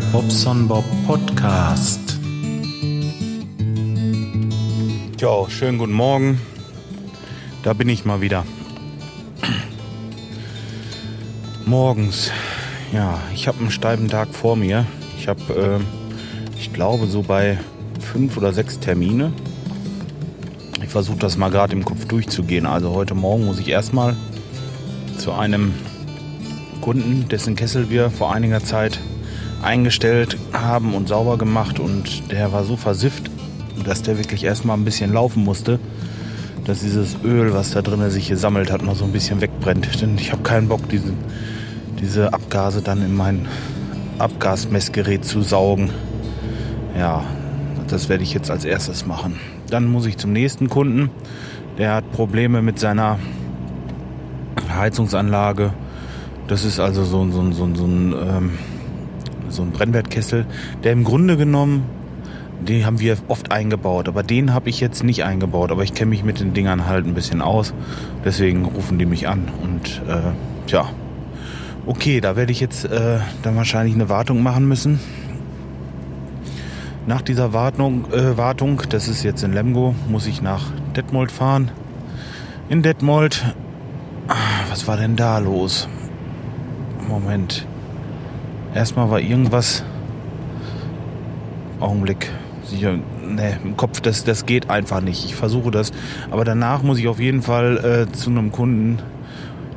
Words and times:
Bobson 0.00 0.66
Bob 0.66 0.84
Podcast. 1.06 2.18
Ja, 5.20 5.48
schönen 5.48 5.78
guten 5.78 5.92
Morgen. 5.92 6.40
Da 7.62 7.72
bin 7.74 7.88
ich 7.88 8.04
mal 8.04 8.20
wieder. 8.20 8.44
Morgens. 11.64 12.30
Ja, 12.92 13.20
ich 13.34 13.46
habe 13.46 13.60
einen 13.60 13.70
steifen 13.70 14.08
Tag 14.08 14.34
vor 14.34 14.56
mir. 14.56 14.84
Ich 15.18 15.28
habe, 15.28 15.80
äh, 15.80 16.58
ich 16.58 16.72
glaube, 16.72 17.06
so 17.06 17.22
bei 17.22 17.58
fünf 18.00 18.36
oder 18.36 18.52
sechs 18.52 18.80
Termine. 18.80 19.32
Ich 20.82 20.88
versuche 20.88 21.18
das 21.18 21.36
mal 21.36 21.50
gerade 21.50 21.72
im 21.72 21.84
Kopf 21.84 22.04
durchzugehen. 22.06 22.66
Also 22.66 22.92
heute 22.92 23.14
Morgen 23.14 23.46
muss 23.46 23.60
ich 23.60 23.68
erstmal 23.68 24.16
zu 25.18 25.32
einem 25.32 25.72
Kunden, 26.80 27.28
dessen 27.28 27.54
Kessel 27.54 27.90
wir 27.90 28.10
vor 28.10 28.32
einiger 28.32 28.62
Zeit 28.62 28.98
eingestellt 29.64 30.36
haben 30.52 30.94
und 30.94 31.08
sauber 31.08 31.38
gemacht 31.38 31.78
und 31.78 32.30
der 32.30 32.52
war 32.52 32.64
so 32.64 32.76
versifft, 32.76 33.30
dass 33.84 34.02
der 34.02 34.18
wirklich 34.18 34.44
erstmal 34.44 34.76
ein 34.76 34.84
bisschen 34.84 35.12
laufen 35.12 35.42
musste, 35.42 35.78
dass 36.64 36.80
dieses 36.80 37.16
Öl, 37.24 37.52
was 37.52 37.72
da 37.72 37.82
drin 37.82 38.08
sich 38.10 38.28
gesammelt 38.28 38.70
hat, 38.70 38.82
noch 38.82 38.94
so 38.94 39.04
ein 39.04 39.12
bisschen 39.12 39.40
wegbrennt. 39.40 40.00
Denn 40.00 40.16
ich 40.18 40.32
habe 40.32 40.42
keinen 40.42 40.68
Bock, 40.68 40.88
diese, 40.88 41.12
diese 42.00 42.32
Abgase 42.32 42.82
dann 42.82 43.04
in 43.04 43.14
mein 43.14 43.46
Abgasmessgerät 44.18 45.24
zu 45.24 45.42
saugen. 45.42 45.90
Ja, 46.96 47.24
das 47.88 48.08
werde 48.08 48.22
ich 48.22 48.32
jetzt 48.32 48.50
als 48.50 48.64
erstes 48.64 49.04
machen. 49.04 49.38
Dann 49.68 49.86
muss 49.86 50.06
ich 50.06 50.16
zum 50.16 50.32
nächsten 50.32 50.68
Kunden. 50.68 51.10
Der 51.78 51.94
hat 51.94 52.12
Probleme 52.12 52.62
mit 52.62 52.78
seiner 52.78 53.18
Heizungsanlage 54.74 55.72
das 56.46 56.64
ist 56.64 56.78
also 56.78 57.04
so, 57.04 57.30
so, 57.30 57.52
so, 57.52 57.74
so 57.74 57.84
ein, 57.84 58.12
ähm, 58.12 58.50
so 59.54 59.62
ein 59.62 59.70
Brennwertkessel, 59.70 60.46
der 60.82 60.92
im 60.92 61.04
Grunde 61.04 61.36
genommen, 61.36 61.84
den 62.60 62.86
haben 62.86 63.00
wir 63.00 63.16
oft 63.28 63.52
eingebaut, 63.52 64.08
aber 64.08 64.22
den 64.22 64.54
habe 64.54 64.70
ich 64.70 64.80
jetzt 64.80 65.04
nicht 65.04 65.24
eingebaut. 65.24 65.70
Aber 65.70 65.82
ich 65.82 65.94
kenne 65.94 66.10
mich 66.10 66.24
mit 66.24 66.40
den 66.40 66.54
Dingern 66.54 66.86
halt 66.86 67.06
ein 67.06 67.14
bisschen 67.14 67.42
aus. 67.42 67.74
Deswegen 68.24 68.64
rufen 68.64 68.98
die 68.98 69.06
mich 69.06 69.28
an. 69.28 69.48
Und 69.62 70.02
äh, 70.08 70.70
ja, 70.70 70.88
okay, 71.86 72.20
da 72.20 72.36
werde 72.36 72.52
ich 72.52 72.60
jetzt 72.60 72.84
äh, 72.84 73.18
dann 73.42 73.56
wahrscheinlich 73.56 73.94
eine 73.94 74.08
Wartung 74.08 74.42
machen 74.42 74.66
müssen. 74.66 75.00
Nach 77.06 77.20
dieser 77.20 77.52
Wartung, 77.52 78.10
äh, 78.12 78.38
Wartung, 78.38 78.80
das 78.88 79.08
ist 79.08 79.22
jetzt 79.24 79.42
in 79.42 79.52
Lemgo, 79.52 79.94
muss 80.08 80.26
ich 80.26 80.40
nach 80.40 80.70
Detmold 80.96 81.30
fahren. 81.30 81.70
In 82.70 82.82
Detmold, 82.82 83.44
ah, 84.28 84.34
was 84.70 84.86
war 84.88 84.96
denn 84.96 85.16
da 85.16 85.38
los? 85.38 85.86
Moment. 87.06 87.66
Erstmal 88.74 89.08
war 89.08 89.20
irgendwas. 89.20 89.84
Augenblick. 91.78 92.30
Sicher. 92.64 92.98
Ne, 93.24 93.58
im 93.62 93.76
Kopf, 93.76 94.00
das, 94.00 94.24
das 94.24 94.46
geht 94.46 94.68
einfach 94.68 95.00
nicht. 95.00 95.24
Ich 95.24 95.36
versuche 95.36 95.70
das. 95.70 95.92
Aber 96.30 96.44
danach 96.44 96.82
muss 96.82 96.98
ich 96.98 97.06
auf 97.06 97.20
jeden 97.20 97.42
Fall 97.42 98.06
äh, 98.08 98.12
zu 98.12 98.30
einem 98.30 98.50
Kunden. 98.50 98.98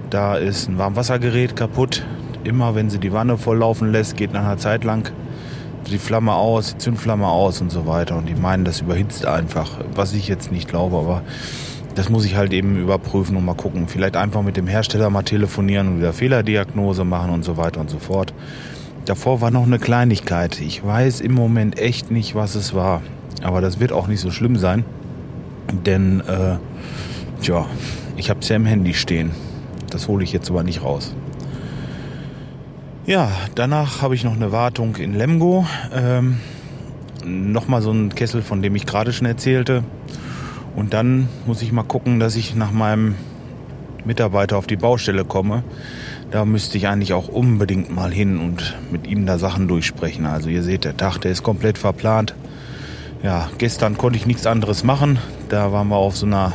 Da 0.10 0.36
ist 0.36 0.68
ein 0.68 0.78
Warmwassergerät 0.78 1.56
kaputt. 1.56 2.06
Immer 2.44 2.76
wenn 2.76 2.90
sie 2.90 3.00
die 3.00 3.14
Wanne 3.14 3.38
volllaufen 3.38 3.92
lässt, 3.92 4.18
geht 4.18 4.34
nach 4.34 4.44
einer 4.44 4.58
Zeit 4.58 4.84
lang 4.84 5.12
die 5.88 6.00
Flamme 6.00 6.34
aus, 6.34 6.74
die 6.74 6.78
Zündflamme 6.80 7.28
aus 7.28 7.62
und 7.62 7.72
so 7.72 7.86
weiter. 7.86 8.18
Und 8.18 8.28
die 8.28 8.36
meinen, 8.36 8.66
das 8.66 8.82
überhitzt 8.82 9.26
einfach. 9.26 9.72
Was 9.94 10.14
ich 10.14 10.28
jetzt 10.28 10.52
nicht 10.52 10.68
glaube, 10.68 10.98
aber 10.98 11.22
das 11.94 12.10
muss 12.10 12.26
ich 12.26 12.36
halt 12.36 12.54
eben 12.54 12.78
überprüfen 12.82 13.36
und 13.38 13.46
mal 13.46 13.56
gucken. 13.56 13.88
Vielleicht 13.88 14.16
einfach 14.16 14.42
mit 14.42 14.58
dem 14.58 14.68
Hersteller 14.68 15.10
mal 15.10 15.24
telefonieren 15.24 15.88
und 15.88 15.98
wieder 16.00 16.14
Fehlerdiagnose 16.14 17.04
machen 17.04 17.32
und 17.32 17.44
so 17.44 17.58
weiter 17.58 17.80
und 17.80 17.90
so 17.90 18.00
fort. 18.00 18.34
Davor 19.08 19.40
war 19.40 19.52
noch 19.52 19.66
eine 19.66 19.80
Kleinigkeit. 19.80 20.60
Ich 20.60 20.86
weiß 20.86 21.22
im 21.22 21.34
Moment 21.34 21.80
echt 21.80 22.12
nicht, 22.12 22.36
was 22.36 22.56
es 22.56 22.74
war. 22.74 23.02
Aber 23.42 23.62
das 23.62 23.80
wird 23.80 23.94
auch 23.94 24.08
nicht 24.08 24.20
so 24.20 24.32
schlimm 24.32 24.58
sein. 24.58 24.84
Denn, 25.86 26.20
äh, 26.28 26.58
tja, 27.42 27.66
ich 28.18 28.30
habe 28.30 28.42
es 28.42 28.50
ja 28.50 28.58
im 28.58 28.66
Handy 28.66 28.94
stehen. 28.94 29.32
Das 29.90 30.10
hole 30.10 30.26
ich 30.26 30.34
jetzt 30.34 30.50
aber 30.50 30.64
nicht 30.64 30.84
raus. 30.84 31.16
Ja, 33.06 33.32
danach 33.56 34.02
habe 34.02 34.14
ich 34.14 34.26
noch 34.26 34.36
eine 34.36 34.52
Wartung 34.52 34.98
in 34.98 35.14
Lemgo. 35.14 35.66
Ähm, 35.96 36.40
Nochmal 37.24 37.82
so 37.82 37.92
ein 37.92 38.14
Kessel, 38.14 38.42
von 38.42 38.62
dem 38.62 38.76
ich 38.76 38.86
gerade 38.86 39.14
schon 39.14 39.26
erzählte. 39.26 39.86
Und 40.76 40.94
dann 40.94 41.30
muss 41.46 41.62
ich 41.62 41.72
mal 41.72 41.84
gucken, 41.84 42.20
dass 42.20 42.36
ich 42.36 42.56
nach 42.56 42.72
meinem 42.72 43.16
Mitarbeiter 44.04 44.58
auf 44.58 44.68
die 44.68 44.76
Baustelle 44.76 45.24
komme. 45.24 45.64
Da 46.30 46.44
müsste 46.44 46.78
ich 46.78 46.88
eigentlich 46.90 47.14
auch 47.14 47.30
unbedingt 47.30 47.94
mal 47.94 48.12
hin 48.12 48.38
und 48.38 48.76
mit 48.92 49.08
ihm 49.08 49.26
da 49.26 49.38
Sachen 49.38 49.70
durchsprechen. 49.70 50.26
Also 50.26 50.50
ihr 50.50 50.62
seht, 50.62 50.84
der 50.84 50.98
Tag, 50.98 51.20
der 51.20 51.32
ist 51.32 51.42
komplett 51.42 51.78
verplant. 51.78 52.36
Ja, 53.24 53.50
gestern 53.58 53.98
konnte 53.98 54.18
ich 54.20 54.26
nichts 54.26 54.46
anderes 54.46 54.84
machen. 54.84 55.20
Da 55.48 55.72
waren 55.72 55.88
wir 55.88 55.96
auf 55.96 56.18
so 56.18 56.26
einer, 56.26 56.52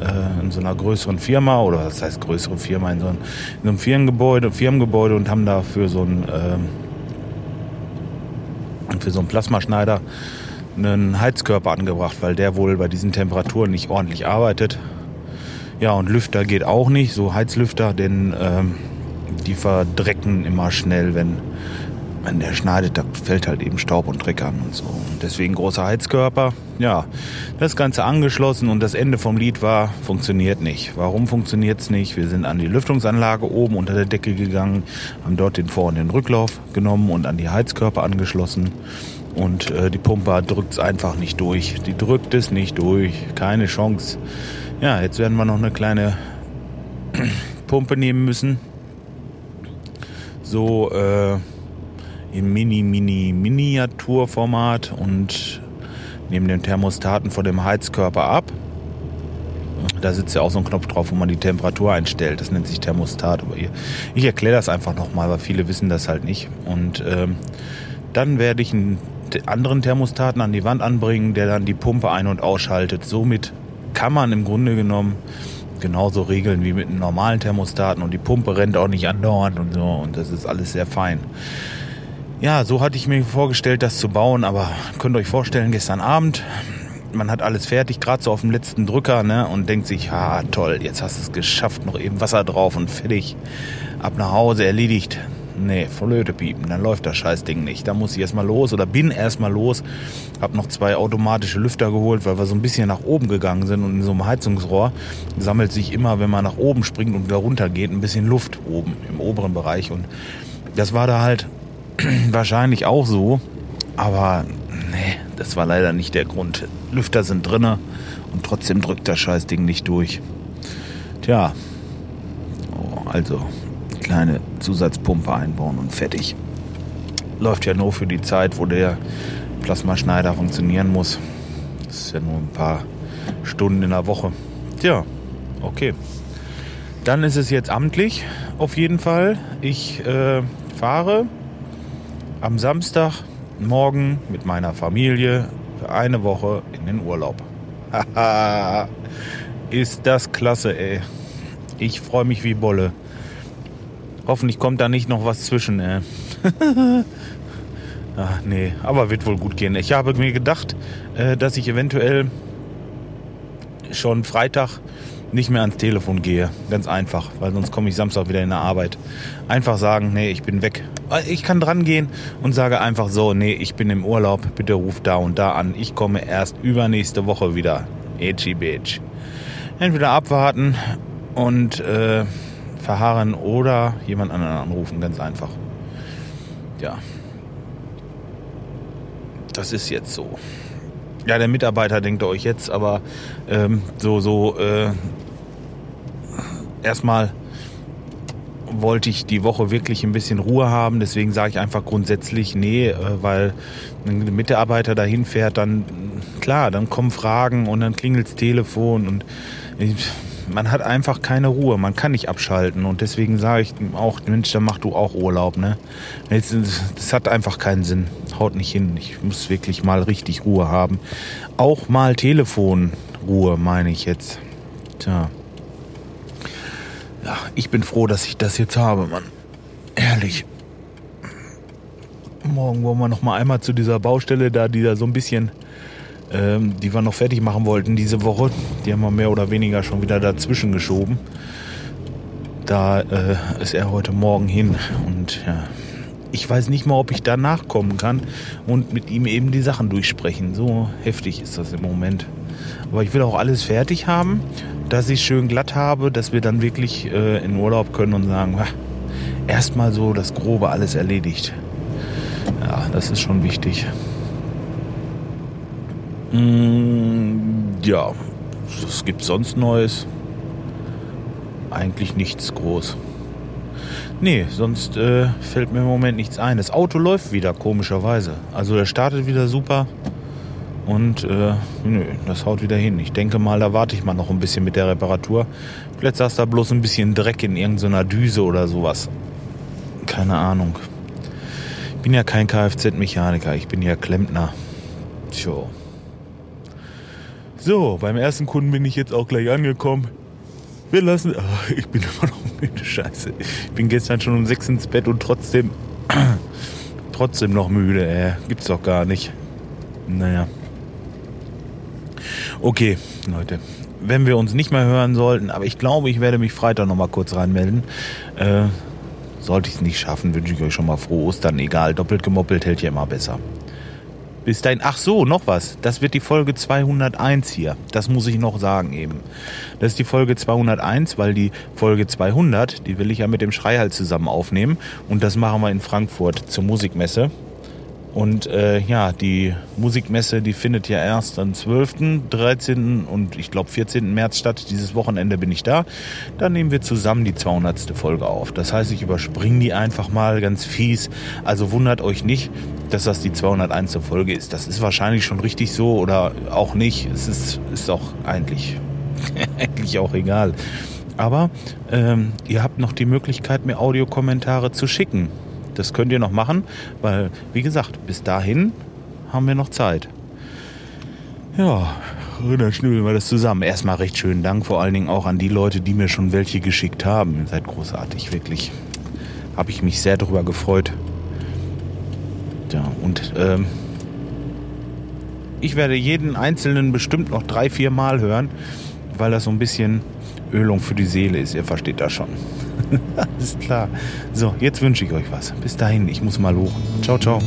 äh, 0.00 0.40
in 0.42 0.50
so 0.50 0.60
einer 0.60 0.74
größeren 0.74 1.18
Firma, 1.18 1.60
oder 1.60 1.84
was 1.84 2.00
heißt 2.00 2.22
größere 2.22 2.56
Firma, 2.56 2.90
in 2.92 3.00
so, 3.00 3.08
einem, 3.08 3.18
in 3.18 3.62
so 3.62 3.68
einem 3.68 3.78
Firmengebäude, 3.78 4.50
Firmengebäude 4.50 5.14
und 5.16 5.28
haben 5.28 5.44
da 5.44 5.60
für 5.60 5.88
so 5.88 6.00
einen, 6.00 6.24
äh, 6.26 6.56
für 8.98 9.10
so 9.10 9.18
einen 9.18 9.28
Plasmaschneider 9.28 10.00
einen 10.76 11.20
Heizkörper 11.20 11.72
angebracht, 11.72 12.16
weil 12.22 12.34
der 12.34 12.56
wohl 12.56 12.78
bei 12.78 12.88
diesen 12.88 13.12
Temperaturen 13.12 13.70
nicht 13.70 13.90
ordentlich 13.90 14.26
arbeitet. 14.26 14.78
Ja, 15.78 15.92
und 15.92 16.08
Lüfter 16.08 16.44
geht 16.44 16.64
auch 16.64 16.88
nicht, 16.88 17.12
so 17.12 17.34
Heizlüfter, 17.34 17.92
denn 17.94 18.34
ähm, 18.38 18.74
die 19.40 19.54
verdrecken 19.54 20.44
immer 20.44 20.70
schnell, 20.70 21.14
wenn, 21.14 21.36
wenn 22.24 22.40
der 22.40 22.52
schneidet, 22.54 22.98
da 22.98 23.04
fällt 23.24 23.46
halt 23.46 23.62
eben 23.62 23.78
Staub 23.78 24.08
und 24.08 24.24
Dreck 24.24 24.42
an 24.42 24.54
und 24.64 24.74
so. 24.74 24.84
Deswegen 25.22 25.54
großer 25.54 25.84
Heizkörper. 25.84 26.52
Ja, 26.78 27.04
das 27.58 27.76
Ganze 27.76 28.04
angeschlossen 28.04 28.68
und 28.68 28.80
das 28.80 28.94
Ende 28.94 29.18
vom 29.18 29.36
Lied 29.36 29.60
war, 29.62 29.92
funktioniert 30.02 30.60
nicht. 30.60 30.96
Warum 30.96 31.26
funktioniert 31.26 31.80
es 31.80 31.90
nicht? 31.90 32.16
Wir 32.16 32.28
sind 32.28 32.44
an 32.44 32.58
die 32.58 32.66
Lüftungsanlage 32.66 33.50
oben 33.50 33.76
unter 33.76 33.94
der 33.94 34.06
Decke 34.06 34.34
gegangen, 34.34 34.82
haben 35.24 35.36
dort 35.36 35.56
den 35.56 35.68
Vor- 35.68 35.88
und 35.88 35.96
den 35.96 36.10
Rücklauf 36.10 36.58
genommen 36.72 37.10
und 37.10 37.26
an 37.26 37.36
die 37.36 37.48
Heizkörper 37.48 38.02
angeschlossen. 38.02 38.70
Und 39.34 39.70
äh, 39.70 39.90
die 39.90 39.98
Pumpe 39.98 40.42
drückt 40.42 40.72
es 40.72 40.78
einfach 40.78 41.16
nicht 41.16 41.40
durch. 41.40 41.80
Die 41.86 41.96
drückt 41.96 42.34
es 42.34 42.50
nicht 42.50 42.78
durch. 42.78 43.12
Keine 43.34 43.66
Chance. 43.66 44.18
Ja, 44.80 45.00
jetzt 45.00 45.18
werden 45.18 45.36
wir 45.36 45.44
noch 45.44 45.58
eine 45.58 45.70
kleine 45.70 46.16
Pumpe 47.66 47.96
nehmen 47.96 48.24
müssen. 48.24 48.58
So 50.50 50.90
äh, 50.90 51.36
im 52.36 52.52
Mini, 52.52 52.82
Mini, 52.82 53.32
Miniaturformat 53.32 54.92
und 54.98 55.60
nehmen 56.28 56.48
den 56.48 56.60
Thermostaten 56.60 57.30
von 57.30 57.44
dem 57.44 57.62
Heizkörper 57.62 58.24
ab. 58.24 58.46
Da 60.00 60.12
sitzt 60.12 60.34
ja 60.34 60.40
auch 60.40 60.50
so 60.50 60.58
ein 60.58 60.64
Knopf 60.64 60.88
drauf, 60.88 61.12
wo 61.12 61.14
man 61.14 61.28
die 61.28 61.36
Temperatur 61.36 61.92
einstellt. 61.92 62.40
Das 62.40 62.50
nennt 62.50 62.66
sich 62.66 62.80
Thermostat. 62.80 63.42
Aber 63.42 63.54
ich 64.16 64.24
erkläre 64.24 64.56
das 64.56 64.68
einfach 64.68 64.96
nochmal, 64.96 65.30
weil 65.30 65.38
viele 65.38 65.68
wissen 65.68 65.88
das 65.88 66.08
halt 66.08 66.24
nicht. 66.24 66.48
Und 66.64 67.00
ähm, 67.06 67.36
dann 68.12 68.40
werde 68.40 68.60
ich 68.60 68.72
einen 68.72 68.98
anderen 69.46 69.82
Thermostaten 69.82 70.42
an 70.42 70.52
die 70.52 70.64
Wand 70.64 70.82
anbringen, 70.82 71.32
der 71.32 71.46
dann 71.46 71.64
die 71.64 71.74
Pumpe 71.74 72.10
ein- 72.10 72.26
und 72.26 72.42
ausschaltet. 72.42 73.04
Somit 73.04 73.52
kann 73.94 74.12
man 74.12 74.32
im 74.32 74.44
Grunde 74.44 74.74
genommen 74.74 75.14
genauso 75.80 76.22
regeln 76.22 76.64
wie 76.64 76.72
mit 76.72 76.88
einem 76.88 76.98
normalen 76.98 77.40
Thermostaten 77.40 78.02
und 78.02 78.12
die 78.12 78.18
Pumpe 78.18 78.56
rennt 78.56 78.76
auch 78.76 78.88
nicht 78.88 79.08
andauernd 79.08 79.58
und 79.58 79.74
so 79.74 79.84
und 79.84 80.16
das 80.16 80.30
ist 80.30 80.46
alles 80.46 80.72
sehr 80.72 80.86
fein. 80.86 81.20
Ja, 82.40 82.64
so 82.64 82.80
hatte 82.80 82.96
ich 82.96 83.06
mir 83.06 83.22
vorgestellt, 83.22 83.82
das 83.82 83.98
zu 83.98 84.08
bauen, 84.08 84.44
aber 84.44 84.70
könnt 84.98 85.14
ihr 85.14 85.18
euch 85.18 85.26
vorstellen, 85.26 85.72
gestern 85.72 86.00
Abend, 86.00 86.42
man 87.12 87.30
hat 87.30 87.42
alles 87.42 87.66
fertig, 87.66 88.00
gerade 88.00 88.22
so 88.22 88.32
auf 88.32 88.40
dem 88.40 88.50
letzten 88.50 88.86
Drücker, 88.86 89.22
ne, 89.22 89.46
und 89.46 89.68
denkt 89.68 89.86
sich, 89.86 90.06
ja, 90.06 90.42
toll, 90.50 90.78
jetzt 90.82 91.02
hast 91.02 91.18
du 91.18 91.22
es 91.22 91.32
geschafft, 91.32 91.84
noch 91.84 91.98
eben 91.98 92.20
Wasser 92.20 92.42
drauf 92.44 92.76
und 92.76 92.90
fertig, 92.90 93.36
ab 93.98 94.14
nach 94.16 94.32
Hause, 94.32 94.64
erledigt. 94.64 95.18
Nee, 95.58 95.86
Flöte 95.86 96.32
piepen, 96.32 96.68
dann 96.68 96.82
läuft 96.82 97.06
das 97.06 97.16
Scheißding 97.16 97.64
nicht. 97.64 97.86
Da 97.86 97.94
muss 97.94 98.12
ich 98.12 98.20
erstmal 98.20 98.46
los 98.46 98.72
oder 98.72 98.86
bin 98.86 99.10
erstmal 99.10 99.52
los. 99.52 99.82
Hab 100.40 100.54
noch 100.54 100.66
zwei 100.68 100.96
automatische 100.96 101.58
Lüfter 101.58 101.90
geholt, 101.90 102.24
weil 102.24 102.38
wir 102.38 102.46
so 102.46 102.54
ein 102.54 102.62
bisschen 102.62 102.88
nach 102.88 103.02
oben 103.04 103.28
gegangen 103.28 103.66
sind 103.66 103.82
und 103.84 103.96
in 103.96 104.02
so 104.02 104.12
einem 104.12 104.26
Heizungsrohr 104.26 104.92
sammelt 105.38 105.72
sich 105.72 105.92
immer, 105.92 106.20
wenn 106.20 106.30
man 106.30 106.44
nach 106.44 106.56
oben 106.56 106.84
springt 106.84 107.14
und 107.14 107.26
wieder 107.26 107.36
runter 107.36 107.68
geht, 107.68 107.90
ein 107.90 108.00
bisschen 108.00 108.26
Luft 108.26 108.58
oben 108.68 108.96
im 109.08 109.20
oberen 109.20 109.54
Bereich. 109.54 109.90
Und 109.90 110.04
das 110.76 110.92
war 110.92 111.06
da 111.06 111.20
halt 111.22 111.46
wahrscheinlich 112.30 112.86
auch 112.86 113.06
so. 113.06 113.40
Aber 113.96 114.44
nee, 114.92 115.16
das 115.36 115.56
war 115.56 115.66
leider 115.66 115.92
nicht 115.92 116.14
der 116.14 116.24
Grund. 116.24 116.66
Lüfter 116.92 117.24
sind 117.24 117.42
drinne 117.42 117.78
und 118.32 118.44
trotzdem 118.44 118.80
drückt 118.80 119.08
das 119.08 119.18
Scheißding 119.18 119.64
nicht 119.64 119.88
durch. 119.88 120.20
Tja, 121.22 121.52
oh, 122.76 123.08
also 123.08 123.42
kleine 124.10 124.40
Zusatzpumpe 124.58 125.32
einbauen 125.32 125.78
und 125.78 125.94
fertig. 125.94 126.34
Läuft 127.38 127.64
ja 127.64 127.74
nur 127.74 127.92
für 127.92 128.08
die 128.08 128.20
Zeit, 128.20 128.58
wo 128.58 128.66
der 128.66 128.98
Plasmaschneider 129.62 130.34
funktionieren 130.34 130.90
muss. 130.90 131.20
Das 131.86 131.96
ist 131.96 132.14
ja 132.14 132.18
nur 132.18 132.38
ein 132.38 132.48
paar 132.52 132.82
Stunden 133.44 133.84
in 133.84 133.90
der 133.90 134.08
Woche. 134.08 134.32
Tja, 134.80 135.04
okay. 135.62 135.94
Dann 137.04 137.22
ist 137.22 137.36
es 137.36 137.50
jetzt 137.50 137.70
amtlich, 137.70 138.24
auf 138.58 138.76
jeden 138.76 138.98
Fall. 138.98 139.38
Ich 139.60 140.04
äh, 140.04 140.42
fahre 140.76 141.26
am 142.40 142.58
Samstag 142.58 143.12
morgen 143.60 144.18
mit 144.28 144.44
meiner 144.44 144.74
Familie 144.74 145.48
für 145.78 145.88
eine 145.88 146.24
Woche 146.24 146.62
in 146.72 146.86
den 146.86 147.06
Urlaub. 147.06 147.36
Haha, 147.92 148.88
ist 149.70 150.00
das 150.02 150.32
klasse, 150.32 150.76
ey. 150.76 151.00
Ich 151.78 152.00
freue 152.00 152.24
mich 152.24 152.42
wie 152.42 152.54
Bolle. 152.54 152.92
Hoffentlich 154.30 154.60
kommt 154.60 154.80
da 154.80 154.88
nicht 154.88 155.08
noch 155.08 155.24
was 155.24 155.46
zwischen, 155.46 155.80
ey. 155.80 156.02
Ach, 158.16 158.40
nee, 158.44 158.72
aber 158.84 159.10
wird 159.10 159.26
wohl 159.26 159.36
gut 159.36 159.56
gehen. 159.56 159.74
Ich 159.74 159.90
habe 159.92 160.14
mir 160.14 160.30
gedacht, 160.30 160.76
äh, 161.16 161.36
dass 161.36 161.56
ich 161.56 161.66
eventuell 161.66 162.30
schon 163.90 164.22
Freitag 164.22 164.78
nicht 165.32 165.50
mehr 165.50 165.62
ans 165.62 165.78
Telefon 165.78 166.22
gehe. 166.22 166.48
Ganz 166.70 166.86
einfach, 166.86 167.32
weil 167.40 167.52
sonst 167.52 167.72
komme 167.72 167.88
ich 167.88 167.96
Samstag 167.96 168.28
wieder 168.28 168.40
in 168.40 168.50
der 168.50 168.58
Arbeit. 168.58 168.98
Einfach 169.48 169.78
sagen, 169.78 170.12
nee, 170.12 170.30
ich 170.30 170.44
bin 170.44 170.62
weg. 170.62 170.84
Ich 171.28 171.42
kann 171.42 171.58
dran 171.58 171.82
gehen 171.82 172.08
und 172.40 172.52
sage 172.52 172.80
einfach 172.80 173.08
so, 173.08 173.34
nee, 173.34 173.54
ich 173.54 173.74
bin 173.74 173.90
im 173.90 174.04
Urlaub, 174.04 174.54
bitte 174.54 174.74
ruf 174.74 175.00
da 175.00 175.16
und 175.16 175.40
da 175.40 175.54
an. 175.54 175.74
Ich 175.76 175.96
komme 175.96 176.24
erst 176.24 176.54
übernächste 176.62 177.26
Woche 177.26 177.56
wieder. 177.56 177.88
Edgy 178.20 178.54
bitch. 178.54 179.00
Entweder 179.80 180.10
abwarten 180.10 180.76
und 181.34 181.80
äh, 181.80 182.26
verharren 182.80 183.34
oder 183.34 183.94
jemand 184.06 184.32
anderen 184.32 184.56
anrufen, 184.56 185.00
ganz 185.00 185.20
einfach. 185.20 185.50
Ja. 186.80 186.98
Das 189.52 189.72
ist 189.72 189.90
jetzt 189.90 190.14
so. 190.14 190.38
Ja, 191.26 191.38
der 191.38 191.48
Mitarbeiter 191.48 192.00
denkt 192.00 192.22
euch 192.22 192.44
jetzt, 192.44 192.70
aber 192.70 193.02
ähm, 193.48 193.82
so, 193.98 194.20
so, 194.20 194.58
äh, 194.58 194.90
erstmal 196.82 197.32
wollte 198.72 199.10
ich 199.10 199.26
die 199.26 199.42
Woche 199.42 199.70
wirklich 199.70 200.04
ein 200.04 200.12
bisschen 200.12 200.38
Ruhe 200.38 200.70
haben. 200.70 201.00
Deswegen 201.00 201.32
sage 201.32 201.50
ich 201.50 201.58
einfach 201.58 201.84
grundsätzlich 201.84 202.54
nee, 202.54 202.88
äh, 202.88 202.96
weil 203.20 203.52
wenn 204.04 204.22
ein 204.22 204.34
Mitarbeiter 204.34 204.94
dahin 204.94 205.24
fährt, 205.24 205.58
dann 205.58 205.84
klar, 206.40 206.70
dann 206.70 206.88
kommen 206.88 207.10
Fragen 207.10 207.66
und 207.66 207.80
dann 207.80 207.96
klingelt 207.96 208.28
das 208.28 208.34
Telefon 208.36 209.08
und 209.08 209.24
man 210.52 210.70
hat 210.70 210.82
einfach 210.82 211.22
keine 211.22 211.48
Ruhe, 211.48 211.78
man 211.78 211.94
kann 211.94 212.12
nicht 212.12 212.28
abschalten 212.28 212.84
und 212.84 213.00
deswegen 213.00 213.38
sage 213.38 213.62
ich 213.62 213.74
auch, 213.94 214.20
Mensch, 214.26 214.52
dann 214.52 214.64
mach 214.64 214.78
du 214.78 214.94
auch 214.94 215.14
Urlaub, 215.14 215.56
ne? 215.56 215.78
Das 216.28 217.12
hat 217.12 217.28
einfach 217.28 217.58
keinen 217.58 217.84
Sinn, 217.84 218.06
haut 218.38 218.54
nicht 218.54 218.72
hin. 218.72 218.96
Ich 218.96 219.22
muss 219.22 219.50
wirklich 219.50 219.84
mal 219.84 220.02
richtig 220.02 220.44
Ruhe 220.44 220.68
haben. 220.68 220.98
Auch 221.56 221.88
mal 221.88 222.14
Telefonruhe, 222.14 223.56
meine 223.56 223.90
ich 223.90 224.04
jetzt. 224.04 224.38
Tja. 224.98 225.30
Ja, 227.24 227.36
ich 227.54 227.70
bin 227.70 227.82
froh, 227.82 228.06
dass 228.06 228.26
ich 228.26 228.36
das 228.36 228.58
jetzt 228.58 228.76
habe, 228.76 229.06
Mann. 229.06 229.24
Ehrlich. 229.94 230.44
Morgen 232.42 232.82
wollen 232.82 232.98
wir 232.98 233.08
noch 233.08 233.22
mal 233.22 233.38
einmal 233.38 233.60
zu 233.60 233.72
dieser 233.72 234.00
Baustelle 234.00 234.50
da, 234.50 234.68
die 234.68 234.82
da 234.82 234.96
so 234.96 235.04
ein 235.04 235.12
bisschen 235.12 235.50
ähm, 236.32 236.74
die 236.80 236.92
wir 236.94 237.02
noch 237.02 237.14
fertig 237.14 237.40
machen 237.40 237.66
wollten 237.66 237.96
diese 237.96 238.22
Woche. 238.22 238.50
Die 238.84 238.92
haben 238.92 239.00
wir 239.00 239.10
mehr 239.10 239.30
oder 239.30 239.50
weniger 239.50 239.82
schon 239.82 240.02
wieder 240.02 240.20
dazwischen 240.20 240.72
geschoben. 240.72 241.18
Da 242.66 243.00
äh, 243.00 243.36
ist 243.60 243.74
er 243.74 243.90
heute 243.90 244.12
Morgen 244.12 244.46
hin 244.46 244.76
und 245.06 245.42
ja, 245.46 245.64
ich 246.32 246.48
weiß 246.48 246.68
nicht 246.68 246.86
mal, 246.86 246.94
ob 246.94 247.10
ich 247.10 247.22
da 247.22 247.36
nachkommen 247.36 247.96
kann 247.96 248.20
und 248.66 248.92
mit 248.92 249.10
ihm 249.10 249.26
eben 249.26 249.50
die 249.50 249.62
Sachen 249.62 249.88
durchsprechen. 249.88 250.54
So 250.54 250.88
heftig 251.02 251.42
ist 251.42 251.58
das 251.58 251.72
im 251.72 251.82
Moment. 251.82 252.26
Aber 252.92 253.02
ich 253.02 253.12
will 253.14 253.22
auch 253.22 253.34
alles 253.34 253.64
fertig 253.64 254.06
haben, 254.06 254.40
dass 254.88 255.08
ich 255.08 255.22
schön 255.22 255.48
glatt 255.48 255.74
habe, 255.74 256.10
dass 256.10 256.32
wir 256.32 256.40
dann 256.40 256.62
wirklich 256.62 257.10
äh, 257.10 257.44
in 257.44 257.56
Urlaub 257.56 257.92
können 257.92 258.14
und 258.14 258.24
sagen, 258.24 258.58
erstmal 259.46 259.92
so 259.92 260.12
das 260.12 260.34
Grobe 260.34 260.68
alles 260.68 260.94
erledigt. 260.94 261.52
Ja, 262.60 262.86
das 262.92 263.10
ist 263.10 263.20
schon 263.20 263.42
wichtig. 263.42 263.86
Mm, 266.32 267.82
ja, 267.82 268.12
was 268.82 269.04
gibt 269.04 269.22
sonst 269.22 269.56
Neues? 269.56 270.06
Eigentlich 271.70 272.16
nichts 272.16 272.54
groß. 272.54 272.96
Nee, 274.20 274.46
sonst 274.50 274.96
äh, 274.96 275.28
fällt 275.40 275.72
mir 275.72 275.80
im 275.80 275.86
Moment 275.86 276.16
nichts 276.16 276.38
ein. 276.38 276.58
Das 276.58 276.70
Auto 276.70 276.98
läuft 276.98 277.32
wieder, 277.32 277.54
komischerweise. 277.54 278.32
Also 278.52 278.76
er 278.76 278.86
startet 278.86 279.26
wieder 279.26 279.48
super. 279.48 279.86
Und 280.86 281.24
äh, 281.24 281.54
nö, 281.84 282.04
das 282.26 282.44
haut 282.44 282.62
wieder 282.62 282.76
hin. 282.76 282.98
Ich 282.98 283.12
denke 283.12 283.38
mal, 283.38 283.60
da 283.60 283.72
warte 283.72 283.94
ich 283.94 284.04
mal 284.04 284.14
noch 284.14 284.28
ein 284.28 284.40
bisschen 284.40 284.64
mit 284.64 284.76
der 284.76 284.88
Reparatur. 284.88 285.46
Vielleicht 285.98 286.16
saß 286.16 286.36
da 286.36 286.44
bloß 286.44 286.72
ein 286.72 286.80
bisschen 286.80 287.14
Dreck 287.14 287.42
in 287.42 287.56
irgendeiner 287.56 288.04
Düse 288.04 288.42
oder 288.42 288.68
sowas. 288.68 289.08
Keine 290.06 290.36
Ahnung. 290.36 290.76
Ich 291.96 292.02
bin 292.02 292.12
ja 292.12 292.24
kein 292.24 292.46
Kfz-Mechaniker, 292.46 293.54
ich 293.54 293.68
bin 293.68 293.82
ja 293.82 293.94
Klempner. 293.94 294.52
Tja. 295.30 295.52
So, 297.62 297.98
beim 298.00 298.16
ersten 298.16 298.46
Kunden 298.46 298.70
bin 298.70 298.86
ich 298.86 298.96
jetzt 298.96 299.12
auch 299.12 299.28
gleich 299.28 299.50
angekommen. 299.50 300.08
Wir 300.90 301.02
lassen. 301.02 301.34
Ach, 301.38 301.70
ich 301.70 301.86
bin 301.88 302.02
immer 302.20 302.30
noch 302.30 302.60
müde, 302.60 302.82
scheiße. 302.82 303.34
Ich 303.38 303.72
bin 303.72 303.88
gestern 303.88 304.18
schon 304.20 304.34
um 304.34 304.46
sechs 304.46 304.68
ins 304.68 304.86
Bett 304.86 305.06
und 305.08 305.20
trotzdem. 305.20 305.70
trotzdem 307.12 307.52
noch 307.52 307.68
müde, 307.68 308.08
ey. 308.08 308.32
Gibt's 308.48 308.64
doch 308.64 308.82
gar 308.82 309.04
nicht. 309.04 309.30
Naja. 310.08 310.48
Okay, 312.62 312.96
Leute. 313.30 313.58
Wenn 314.00 314.24
wir 314.24 314.38
uns 314.38 314.54
nicht 314.54 314.70
mehr 314.70 314.84
hören 314.84 315.14
sollten, 315.14 315.50
aber 315.50 315.66
ich 315.66 315.76
glaube, 315.76 316.08
ich 316.08 316.20
werde 316.20 316.38
mich 316.38 316.52
Freitag 316.52 316.88
noch 316.88 316.96
mal 316.96 317.08
kurz 317.08 317.34
reinmelden. 317.34 317.84
Äh, 318.36 318.64
sollte 319.40 319.68
ich 319.68 319.76
es 319.76 319.80
nicht 319.82 319.98
schaffen, 319.98 320.34
wünsche 320.34 320.54
ich 320.54 320.62
euch 320.62 320.72
schon 320.72 320.86
mal 320.86 320.96
frohe 320.96 321.26
Ostern. 321.26 321.58
Egal, 321.58 321.92
doppelt 321.92 322.22
gemoppelt 322.22 322.64
hält 322.64 322.80
ja 322.80 322.88
immer 322.88 323.04
besser. 323.04 323.38
Bis 324.44 324.62
dahin, 324.62 324.80
ach 324.82 324.96
so, 324.96 325.26
noch 325.26 325.42
was. 325.46 325.76
Das 325.82 326.00
wird 326.00 326.14
die 326.14 326.20
Folge 326.20 326.54
201 326.54 327.50
hier. 327.50 327.76
Das 327.92 328.08
muss 328.08 328.26
ich 328.26 328.38
noch 328.38 328.58
sagen 328.58 328.94
eben. 328.94 329.20
Das 329.80 329.92
ist 329.92 329.98
die 329.98 330.04
Folge 330.04 330.34
201, 330.34 331.18
weil 331.18 331.34
die 331.34 331.52
Folge 331.74 332.06
200, 332.06 332.86
die 332.86 332.98
will 332.98 333.10
ich 333.10 333.18
ja 333.18 333.26
mit 333.26 333.42
dem 333.42 333.52
Schreihals 333.52 333.96
zusammen 333.96 334.28
aufnehmen. 334.28 334.78
Und 335.08 335.22
das 335.22 335.36
machen 335.36 335.60
wir 335.60 335.70
in 335.70 335.80
Frankfurt 335.80 336.50
zur 336.50 336.64
Musikmesse. 336.64 337.30
Und 338.12 338.46
äh, 338.46 338.80
ja, 338.80 339.12
die 339.12 339.54
Musikmesse, 339.76 340.42
die 340.42 340.52
findet 340.52 340.88
ja 340.88 340.98
erst 340.98 341.38
am 341.38 341.54
12., 341.54 342.22
13. 342.28 343.04
und 343.04 343.38
ich 343.38 343.50
glaube 343.50 343.70
14. 343.70 344.12
März 344.12 344.38
statt. 344.38 344.66
Dieses 344.68 344.94
Wochenende 344.94 345.38
bin 345.38 345.52
ich 345.52 345.62
da. 345.62 345.84
Dann 346.36 346.52
nehmen 346.52 346.72
wir 346.72 346.80
zusammen 346.80 347.24
die 347.24 347.34
200. 347.34 347.92
Folge 347.94 348.26
auf. 348.26 348.50
Das 348.52 348.72
heißt, 348.72 348.90
ich 348.90 349.02
überspringe 349.02 349.60
die 349.60 349.72
einfach 349.72 350.08
mal 350.08 350.40
ganz 350.40 350.64
fies. 350.64 351.08
Also 351.44 351.70
wundert 351.70 352.00
euch 352.00 352.24
nicht, 352.24 352.50
dass 352.90 353.04
das 353.04 353.20
die 353.20 353.32
201. 353.32 353.98
Folge 354.02 354.34
ist. 354.34 354.52
Das 354.52 354.66
ist 354.66 354.80
wahrscheinlich 354.80 355.24
schon 355.24 355.38
richtig 355.38 355.72
so 355.72 355.96
oder 355.98 356.32
auch 356.50 356.74
nicht. 356.74 357.08
Es 357.12 357.28
ist, 357.28 357.60
ist 357.72 357.88
auch 357.90 358.12
eigentlich, 358.24 358.76
eigentlich 359.58 359.98
auch 360.00 360.14
egal. 360.14 360.54
Aber 361.16 361.50
ähm, 361.92 362.32
ihr 362.48 362.62
habt 362.62 362.78
noch 362.78 362.92
die 362.92 363.04
Möglichkeit, 363.04 363.66
mir 363.66 363.78
Audiokommentare 363.78 364.72
zu 364.72 364.88
schicken. 364.88 365.28
Das 365.80 365.94
könnt 365.94 366.12
ihr 366.12 366.18
noch 366.18 366.30
machen, 366.30 366.64
weil, 367.00 367.30
wie 367.54 367.62
gesagt, 367.62 368.06
bis 368.06 368.22
dahin 368.22 368.72
haben 369.32 369.46
wir 369.46 369.54
noch 369.54 369.70
Zeit. 369.70 370.08
Ja, 371.56 371.96
dann 372.58 372.70
schnübeln 372.70 373.02
wir 373.06 373.14
das 373.14 373.28
zusammen. 373.28 373.62
Erstmal 373.62 373.96
recht 373.96 374.18
schönen 374.18 374.42
Dank, 374.42 374.66
vor 374.66 374.82
allen 374.82 374.92
Dingen 374.92 375.08
auch 375.08 375.24
an 375.24 375.38
die 375.38 375.48
Leute, 375.48 375.80
die 375.80 375.94
mir 375.94 376.08
schon 376.08 376.32
welche 376.32 376.60
geschickt 376.60 377.06
haben. 377.06 377.38
Ihr 377.38 377.46
seid 377.46 377.66
großartig, 377.66 378.30
wirklich. 378.30 378.70
Habe 379.56 379.70
ich 379.70 379.82
mich 379.82 380.02
sehr 380.02 380.18
darüber 380.18 380.42
gefreut. 380.42 380.92
Ja, 382.72 382.84
und 383.00 383.32
ähm, 383.38 383.64
ich 385.62 385.76
werde 385.76 385.94
jeden 385.94 386.36
einzelnen 386.36 386.92
bestimmt 386.92 387.30
noch 387.30 387.42
drei, 387.42 387.70
vier 387.70 387.90
Mal 387.90 388.20
hören, 388.20 388.50
weil 389.16 389.30
das 389.30 389.44
so 389.44 389.50
ein 389.50 389.58
bisschen 389.58 390.02
Ölung 390.52 390.78
für 390.80 390.94
die 390.94 391.06
Seele 391.06 391.38
ist. 391.38 391.54
Ihr 391.54 391.64
versteht 391.64 392.02
das 392.02 392.12
schon. 392.12 392.28
Alles 393.16 393.58
klar. 393.58 393.88
So, 394.32 394.54
jetzt 394.60 394.82
wünsche 394.82 395.04
ich 395.04 395.12
euch 395.12 395.30
was. 395.30 395.52
Bis 395.62 395.76
dahin, 395.76 396.08
ich 396.08 396.22
muss 396.22 396.38
mal 396.38 396.54
hoch. 396.54 396.72
Ciao, 397.02 397.18
ciao. 397.18 397.40